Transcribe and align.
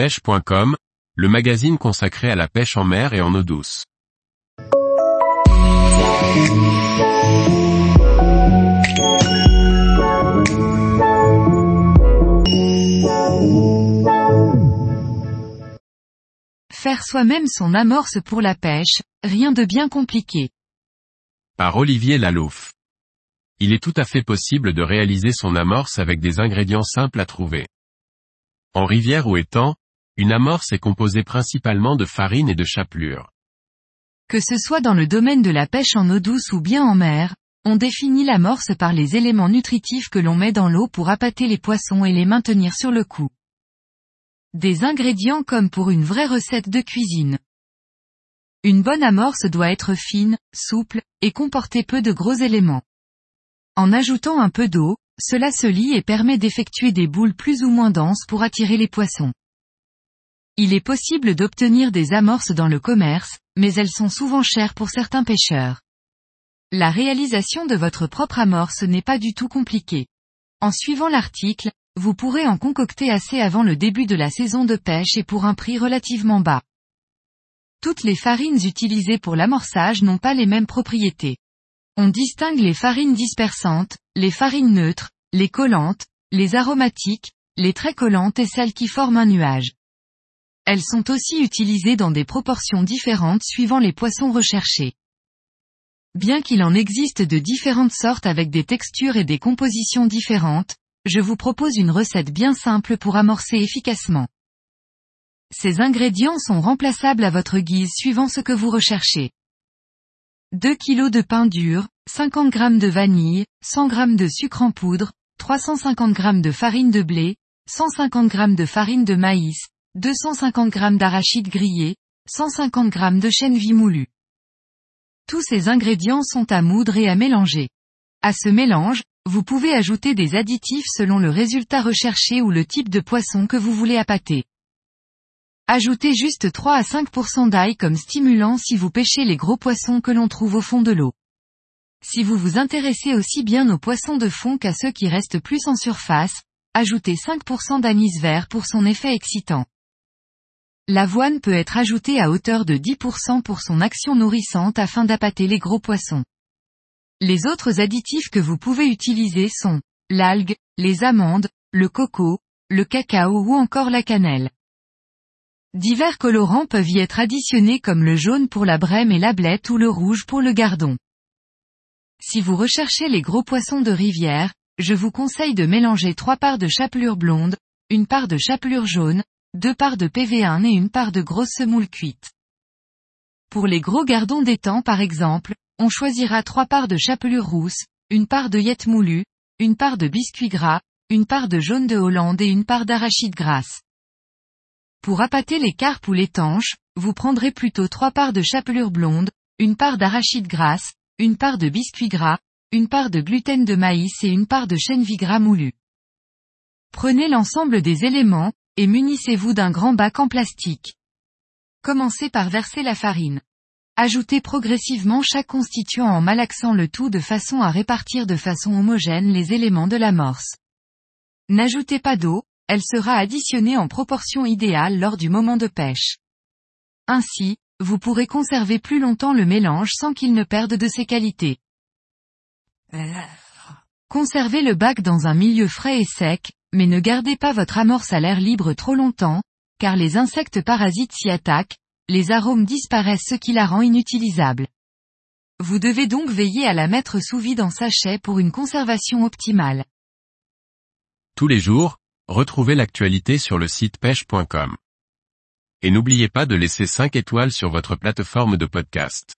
pêche.com, 0.00 0.76
le 1.14 1.28
magazine 1.28 1.76
consacré 1.76 2.30
à 2.30 2.34
la 2.34 2.48
pêche 2.48 2.78
en 2.78 2.84
mer 2.84 3.12
et 3.12 3.20
en 3.20 3.34
eau 3.34 3.42
douce. 3.42 3.84
Faire 16.72 17.04
soi-même 17.04 17.46
son 17.46 17.74
amorce 17.74 18.22
pour 18.24 18.40
la 18.40 18.54
pêche, 18.54 19.02
rien 19.22 19.52
de 19.52 19.66
bien 19.66 19.90
compliqué. 19.90 20.48
Par 21.58 21.76
Olivier 21.76 22.16
Lalouf. 22.16 22.72
Il 23.58 23.74
est 23.74 23.82
tout 23.82 23.92
à 23.98 24.06
fait 24.06 24.22
possible 24.22 24.72
de 24.72 24.80
réaliser 24.82 25.32
son 25.32 25.54
amorce 25.56 25.98
avec 25.98 26.20
des 26.20 26.40
ingrédients 26.40 26.82
simples 26.82 27.20
à 27.20 27.26
trouver. 27.26 27.66
En 28.72 28.86
rivière 28.86 29.26
ou 29.26 29.36
étang, 29.36 29.74
une 30.20 30.32
amorce 30.32 30.72
est 30.72 30.78
composée 30.78 31.24
principalement 31.24 31.96
de 31.96 32.04
farine 32.04 32.50
et 32.50 32.54
de 32.54 32.64
chapelure. 32.64 33.30
Que 34.28 34.38
ce 34.38 34.58
soit 34.58 34.82
dans 34.82 34.92
le 34.92 35.06
domaine 35.06 35.40
de 35.40 35.50
la 35.50 35.66
pêche 35.66 35.96
en 35.96 36.10
eau 36.10 36.20
douce 36.20 36.52
ou 36.52 36.60
bien 36.60 36.84
en 36.84 36.94
mer, 36.94 37.34
on 37.64 37.76
définit 37.76 38.26
l'amorce 38.26 38.76
par 38.78 38.92
les 38.92 39.16
éléments 39.16 39.48
nutritifs 39.48 40.10
que 40.10 40.18
l'on 40.18 40.34
met 40.34 40.52
dans 40.52 40.68
l'eau 40.68 40.88
pour 40.88 41.08
appâter 41.08 41.48
les 41.48 41.56
poissons 41.56 42.04
et 42.04 42.12
les 42.12 42.26
maintenir 42.26 42.74
sur 42.74 42.90
le 42.90 43.02
coup. 43.02 43.30
Des 44.52 44.84
ingrédients 44.84 45.42
comme 45.42 45.70
pour 45.70 45.88
une 45.88 46.04
vraie 46.04 46.26
recette 46.26 46.68
de 46.68 46.82
cuisine. 46.82 47.38
Une 48.62 48.82
bonne 48.82 49.02
amorce 49.02 49.46
doit 49.46 49.72
être 49.72 49.94
fine, 49.94 50.36
souple, 50.54 51.00
et 51.22 51.32
comporter 51.32 51.82
peu 51.82 52.02
de 52.02 52.12
gros 52.12 52.34
éléments. 52.34 52.82
En 53.74 53.90
ajoutant 53.90 54.38
un 54.38 54.50
peu 54.50 54.68
d'eau, 54.68 54.96
cela 55.18 55.50
se 55.50 55.66
lie 55.66 55.94
et 55.94 56.02
permet 56.02 56.36
d'effectuer 56.36 56.92
des 56.92 57.06
boules 57.06 57.34
plus 57.34 57.62
ou 57.62 57.70
moins 57.70 57.90
denses 57.90 58.26
pour 58.28 58.42
attirer 58.42 58.76
les 58.76 58.88
poissons. 58.88 59.32
Il 60.62 60.74
est 60.74 60.84
possible 60.84 61.34
d'obtenir 61.34 61.90
des 61.90 62.12
amorces 62.12 62.50
dans 62.50 62.68
le 62.68 62.78
commerce, 62.78 63.38
mais 63.56 63.72
elles 63.72 63.88
sont 63.88 64.10
souvent 64.10 64.42
chères 64.42 64.74
pour 64.74 64.90
certains 64.90 65.24
pêcheurs. 65.24 65.80
La 66.70 66.90
réalisation 66.90 67.64
de 67.64 67.74
votre 67.74 68.06
propre 68.06 68.40
amorce 68.40 68.82
n'est 68.82 69.00
pas 69.00 69.16
du 69.16 69.32
tout 69.32 69.48
compliquée. 69.48 70.06
En 70.60 70.70
suivant 70.70 71.08
l'article, 71.08 71.70
vous 71.96 72.12
pourrez 72.12 72.46
en 72.46 72.58
concocter 72.58 73.10
assez 73.10 73.40
avant 73.40 73.62
le 73.62 73.74
début 73.74 74.04
de 74.04 74.14
la 74.14 74.28
saison 74.28 74.66
de 74.66 74.76
pêche 74.76 75.16
et 75.16 75.22
pour 75.22 75.46
un 75.46 75.54
prix 75.54 75.78
relativement 75.78 76.40
bas. 76.40 76.60
Toutes 77.80 78.04
les 78.04 78.14
farines 78.14 78.62
utilisées 78.62 79.18
pour 79.18 79.36
l'amorçage 79.36 80.02
n'ont 80.02 80.18
pas 80.18 80.34
les 80.34 80.44
mêmes 80.44 80.66
propriétés. 80.66 81.38
On 81.96 82.08
distingue 82.08 82.60
les 82.60 82.74
farines 82.74 83.14
dispersantes, 83.14 83.96
les 84.14 84.30
farines 84.30 84.74
neutres, 84.74 85.08
les 85.32 85.48
collantes, 85.48 86.04
les 86.32 86.54
aromatiques, 86.54 87.32
les 87.56 87.72
très 87.72 87.94
collantes 87.94 88.38
et 88.38 88.46
celles 88.46 88.74
qui 88.74 88.88
forment 88.88 89.16
un 89.16 89.24
nuage. 89.24 89.72
Elles 90.66 90.82
sont 90.82 91.10
aussi 91.10 91.42
utilisées 91.42 91.96
dans 91.96 92.10
des 92.10 92.24
proportions 92.24 92.82
différentes 92.82 93.42
suivant 93.42 93.78
les 93.78 93.92
poissons 93.92 94.32
recherchés. 94.32 94.94
Bien 96.14 96.42
qu'il 96.42 96.62
en 96.62 96.74
existe 96.74 97.22
de 97.22 97.38
différentes 97.38 97.92
sortes 97.92 98.26
avec 98.26 98.50
des 98.50 98.64
textures 98.64 99.16
et 99.16 99.24
des 99.24 99.38
compositions 99.38 100.06
différentes, 100.06 100.76
je 101.06 101.20
vous 101.20 101.36
propose 101.36 101.76
une 101.76 101.90
recette 101.90 102.32
bien 102.32 102.52
simple 102.52 102.96
pour 102.96 103.16
amorcer 103.16 103.56
efficacement. 103.56 104.26
Ces 105.52 105.80
ingrédients 105.80 106.38
sont 106.38 106.60
remplaçables 106.60 107.24
à 107.24 107.30
votre 107.30 107.58
guise 107.58 107.90
suivant 107.94 108.28
ce 108.28 108.40
que 108.40 108.52
vous 108.52 108.70
recherchez. 108.70 109.30
2 110.52 110.74
kg 110.74 111.10
de 111.10 111.22
pain 111.22 111.46
dur, 111.46 111.88
50 112.08 112.52
g 112.52 112.78
de 112.78 112.88
vanille, 112.88 113.46
100 113.62 113.90
g 113.90 114.16
de 114.16 114.28
sucre 114.28 114.62
en 114.62 114.72
poudre, 114.72 115.12
350 115.38 116.16
g 116.16 116.40
de 116.40 116.52
farine 116.52 116.90
de 116.90 117.02
blé, 117.02 117.36
150 117.68 118.32
g 118.32 118.54
de 118.56 118.66
farine 118.66 119.04
de 119.04 119.14
maïs, 119.14 119.68
250 119.96 120.72
g 120.72 120.96
d'arachide 120.98 121.48
grillé, 121.48 121.96
150 122.28 122.94
g 122.94 123.00
de 123.18 123.28
chèvre 123.28 123.56
vie 123.56 123.72
moulu. 123.72 124.06
Tous 125.26 125.42
ces 125.42 125.68
ingrédients 125.68 126.22
sont 126.22 126.52
à 126.52 126.62
moudre 126.62 126.96
et 126.96 127.08
à 127.08 127.16
mélanger. 127.16 127.70
À 128.22 128.32
ce 128.32 128.48
mélange, 128.48 129.02
vous 129.26 129.42
pouvez 129.42 129.72
ajouter 129.72 130.14
des 130.14 130.36
additifs 130.36 130.86
selon 130.86 131.18
le 131.18 131.30
résultat 131.30 131.82
recherché 131.82 132.40
ou 132.40 132.52
le 132.52 132.64
type 132.64 132.88
de 132.88 133.00
poisson 133.00 133.48
que 133.48 133.56
vous 133.56 133.72
voulez 133.72 133.96
appâter. 133.96 134.44
Ajoutez 135.66 136.14
juste 136.14 136.52
3 136.52 136.74
à 136.76 136.82
5% 136.82 137.48
d'ail 137.48 137.74
comme 137.74 137.96
stimulant 137.96 138.58
si 138.58 138.76
vous 138.76 138.90
pêchez 138.90 139.24
les 139.24 139.36
gros 139.36 139.56
poissons 139.56 140.00
que 140.00 140.12
l'on 140.12 140.28
trouve 140.28 140.54
au 140.54 140.60
fond 140.60 140.82
de 140.82 140.92
l'eau. 140.92 141.14
Si 142.04 142.22
vous 142.22 142.36
vous 142.36 142.58
intéressez 142.58 143.14
aussi 143.14 143.42
bien 143.42 143.68
aux 143.68 143.78
poissons 143.78 144.18
de 144.18 144.28
fond 144.28 144.56
qu'à 144.56 144.72
ceux 144.72 144.92
qui 144.92 145.08
restent 145.08 145.40
plus 145.40 145.66
en 145.66 145.74
surface, 145.74 146.42
ajoutez 146.74 147.14
5% 147.14 147.80
d'anis 147.80 148.20
vert 148.20 148.46
pour 148.46 148.66
son 148.66 148.86
effet 148.86 149.12
excitant. 149.16 149.66
L'avoine 150.92 151.38
peut 151.38 151.52
être 151.52 151.76
ajoutée 151.76 152.20
à 152.20 152.32
hauteur 152.32 152.64
de 152.64 152.74
10% 152.74 153.42
pour 153.42 153.60
son 153.60 153.80
action 153.80 154.16
nourrissante 154.16 154.76
afin 154.76 155.04
d'appâter 155.04 155.46
les 155.46 155.60
gros 155.60 155.78
poissons. 155.78 156.24
Les 157.20 157.46
autres 157.46 157.78
additifs 157.78 158.28
que 158.28 158.40
vous 158.40 158.56
pouvez 158.56 158.88
utiliser 158.88 159.48
sont 159.48 159.80
l'algue, 160.10 160.56
les 160.78 161.04
amandes, 161.04 161.48
le 161.70 161.88
coco, 161.88 162.40
le 162.70 162.84
cacao 162.84 163.40
ou 163.40 163.54
encore 163.54 163.88
la 163.88 164.02
cannelle. 164.02 164.50
Divers 165.74 166.18
colorants 166.18 166.66
peuvent 166.66 166.90
y 166.90 166.98
être 166.98 167.20
additionnés 167.20 167.78
comme 167.78 168.02
le 168.02 168.16
jaune 168.16 168.48
pour 168.48 168.64
la 168.64 168.76
brème 168.76 169.12
et 169.12 169.20
la 169.20 169.32
blette 169.32 169.70
ou 169.70 169.76
le 169.76 169.88
rouge 169.88 170.26
pour 170.26 170.42
le 170.42 170.52
gardon. 170.52 170.98
Si 172.20 172.40
vous 172.40 172.56
recherchez 172.56 173.08
les 173.08 173.22
gros 173.22 173.44
poissons 173.44 173.80
de 173.80 173.92
rivière, 173.92 174.52
je 174.78 174.94
vous 174.94 175.12
conseille 175.12 175.54
de 175.54 175.66
mélanger 175.66 176.14
trois 176.14 176.36
parts 176.36 176.58
de 176.58 176.66
chapelure 176.66 177.16
blonde, 177.16 177.56
une 177.90 178.08
part 178.08 178.26
de 178.26 178.38
chapelure 178.38 178.86
jaune, 178.86 179.22
deux 179.54 179.74
parts 179.74 179.96
de 179.96 180.06
PV1 180.06 180.64
et 180.64 180.70
une 180.70 180.90
part 180.90 181.10
de 181.10 181.22
grosse 181.22 181.50
semoule 181.56 181.88
cuite. 181.88 182.30
Pour 183.50 183.66
les 183.66 183.80
gros 183.80 184.04
gardons 184.04 184.42
d'étang 184.42 184.80
par 184.80 185.00
exemple, 185.00 185.54
on 185.80 185.88
choisira 185.88 186.44
trois 186.44 186.66
parts 186.66 186.86
de 186.86 186.96
chapelure 186.96 187.46
rousse, 187.46 187.84
une 188.10 188.28
part 188.28 188.48
de 188.48 188.60
yette 188.60 188.86
moulu, 188.86 189.24
une 189.58 189.74
part 189.74 189.98
de 189.98 190.06
biscuit 190.06 190.48
gras, 190.48 190.80
une 191.08 191.26
part 191.26 191.48
de 191.48 191.58
jaune 191.58 191.88
de 191.88 191.96
Hollande 191.96 192.40
et 192.40 192.46
une 192.46 192.64
part 192.64 192.86
d'arachide 192.86 193.34
grasse. 193.34 193.82
Pour 195.02 195.20
appâter 195.20 195.58
les 195.58 195.72
carpes 195.72 196.06
ou 196.06 196.12
les 196.12 196.28
tanches, 196.28 196.76
vous 196.94 197.12
prendrez 197.12 197.50
plutôt 197.50 197.88
trois 197.88 198.12
parts 198.12 198.32
de 198.32 198.42
chapelure 198.42 198.92
blonde, 198.92 199.30
une 199.58 199.74
part 199.74 199.98
d'arachide 199.98 200.46
grasse, 200.46 200.92
une 201.18 201.36
part 201.36 201.58
de 201.58 201.68
biscuit 201.68 202.08
gras, 202.08 202.38
une 202.70 202.88
part 202.88 203.10
de 203.10 203.20
gluten 203.20 203.64
de 203.64 203.74
maïs 203.74 204.22
et 204.22 204.28
une 204.28 204.46
part 204.46 204.68
de 204.68 204.76
chèvre 204.76 205.16
gras 205.16 205.40
moulu. 205.40 205.72
Prenez 206.92 207.26
l'ensemble 207.28 207.82
des 207.82 208.04
éléments, 208.04 208.52
et 208.80 208.86
munissez-vous 208.86 209.52
d'un 209.52 209.70
grand 209.70 209.92
bac 209.92 210.20
en 210.20 210.26
plastique. 210.26 210.94
Commencez 211.82 212.30
par 212.30 212.48
verser 212.48 212.82
la 212.82 212.94
farine. 212.94 213.42
Ajoutez 213.96 214.40
progressivement 214.40 215.20
chaque 215.20 215.48
constituant 215.48 216.08
en 216.08 216.22
malaxant 216.22 216.72
le 216.72 216.88
tout 216.88 217.10
de 217.10 217.18
façon 217.18 217.60
à 217.60 217.70
répartir 217.70 218.26
de 218.26 218.36
façon 218.36 218.72
homogène 218.72 219.34
les 219.34 219.52
éléments 219.52 219.86
de 219.86 219.96
l'amorce. 219.96 220.54
N'ajoutez 221.50 221.98
pas 221.98 222.16
d'eau, 222.16 222.42
elle 222.68 222.80
sera 222.82 223.16
additionnée 223.16 223.76
en 223.76 223.86
proportion 223.86 224.46
idéale 224.46 224.98
lors 224.98 225.18
du 225.18 225.28
moment 225.28 225.58
de 225.58 225.66
pêche. 225.66 226.16
Ainsi, 227.06 227.58
vous 227.80 227.98
pourrez 227.98 228.26
conserver 228.26 228.78
plus 228.78 228.98
longtemps 228.98 229.34
le 229.34 229.44
mélange 229.44 229.90
sans 229.92 230.14
qu'il 230.14 230.32
ne 230.32 230.44
perde 230.44 230.72
de 230.72 230.88
ses 230.88 231.04
qualités. 231.04 231.58
Conservez 234.08 234.62
le 234.62 234.74
bac 234.74 235.02
dans 235.02 235.26
un 235.26 235.34
milieu 235.34 235.68
frais 235.68 236.00
et 236.00 236.06
sec, 236.06 236.54
mais 236.72 236.86
ne 236.86 237.00
gardez 237.00 237.36
pas 237.36 237.52
votre 237.52 237.78
amorce 237.78 238.12
à 238.12 238.20
l'air 238.20 238.40
libre 238.40 238.72
trop 238.72 238.94
longtemps, 238.94 239.42
car 239.78 239.96
les 239.96 240.16
insectes 240.16 240.62
parasites 240.62 241.12
s'y 241.12 241.30
attaquent, 241.30 241.76
les 242.08 242.30
arômes 242.30 242.64
disparaissent 242.64 243.26
ce 243.28 243.34
qui 243.34 243.52
la 243.52 243.66
rend 243.66 243.82
inutilisable. 243.82 244.66
Vous 245.58 245.78
devez 245.78 246.06
donc 246.06 246.30
veiller 246.30 246.66
à 246.66 246.72
la 246.72 246.88
mettre 246.88 247.20
sous 247.22 247.38
vide 247.38 247.60
en 247.60 247.70
sachet 247.70 248.18
pour 248.18 248.38
une 248.38 248.52
conservation 248.52 249.24
optimale. 249.24 249.84
Tous 251.36 251.48
les 251.48 251.60
jours, 251.60 252.00
Retrouvez 252.30 252.76
l'actualité 252.76 253.38
sur 253.38 253.58
le 253.58 253.66
site 253.66 253.98
pêche.com. 253.98 254.76
Et 255.82 255.90
n'oubliez 255.90 256.28
pas 256.28 256.46
de 256.46 256.54
laisser 256.54 256.86
5 256.86 257.16
étoiles 257.16 257.50
sur 257.50 257.70
votre 257.70 257.96
plateforme 257.96 258.56
de 258.56 258.66
podcast. 258.66 259.34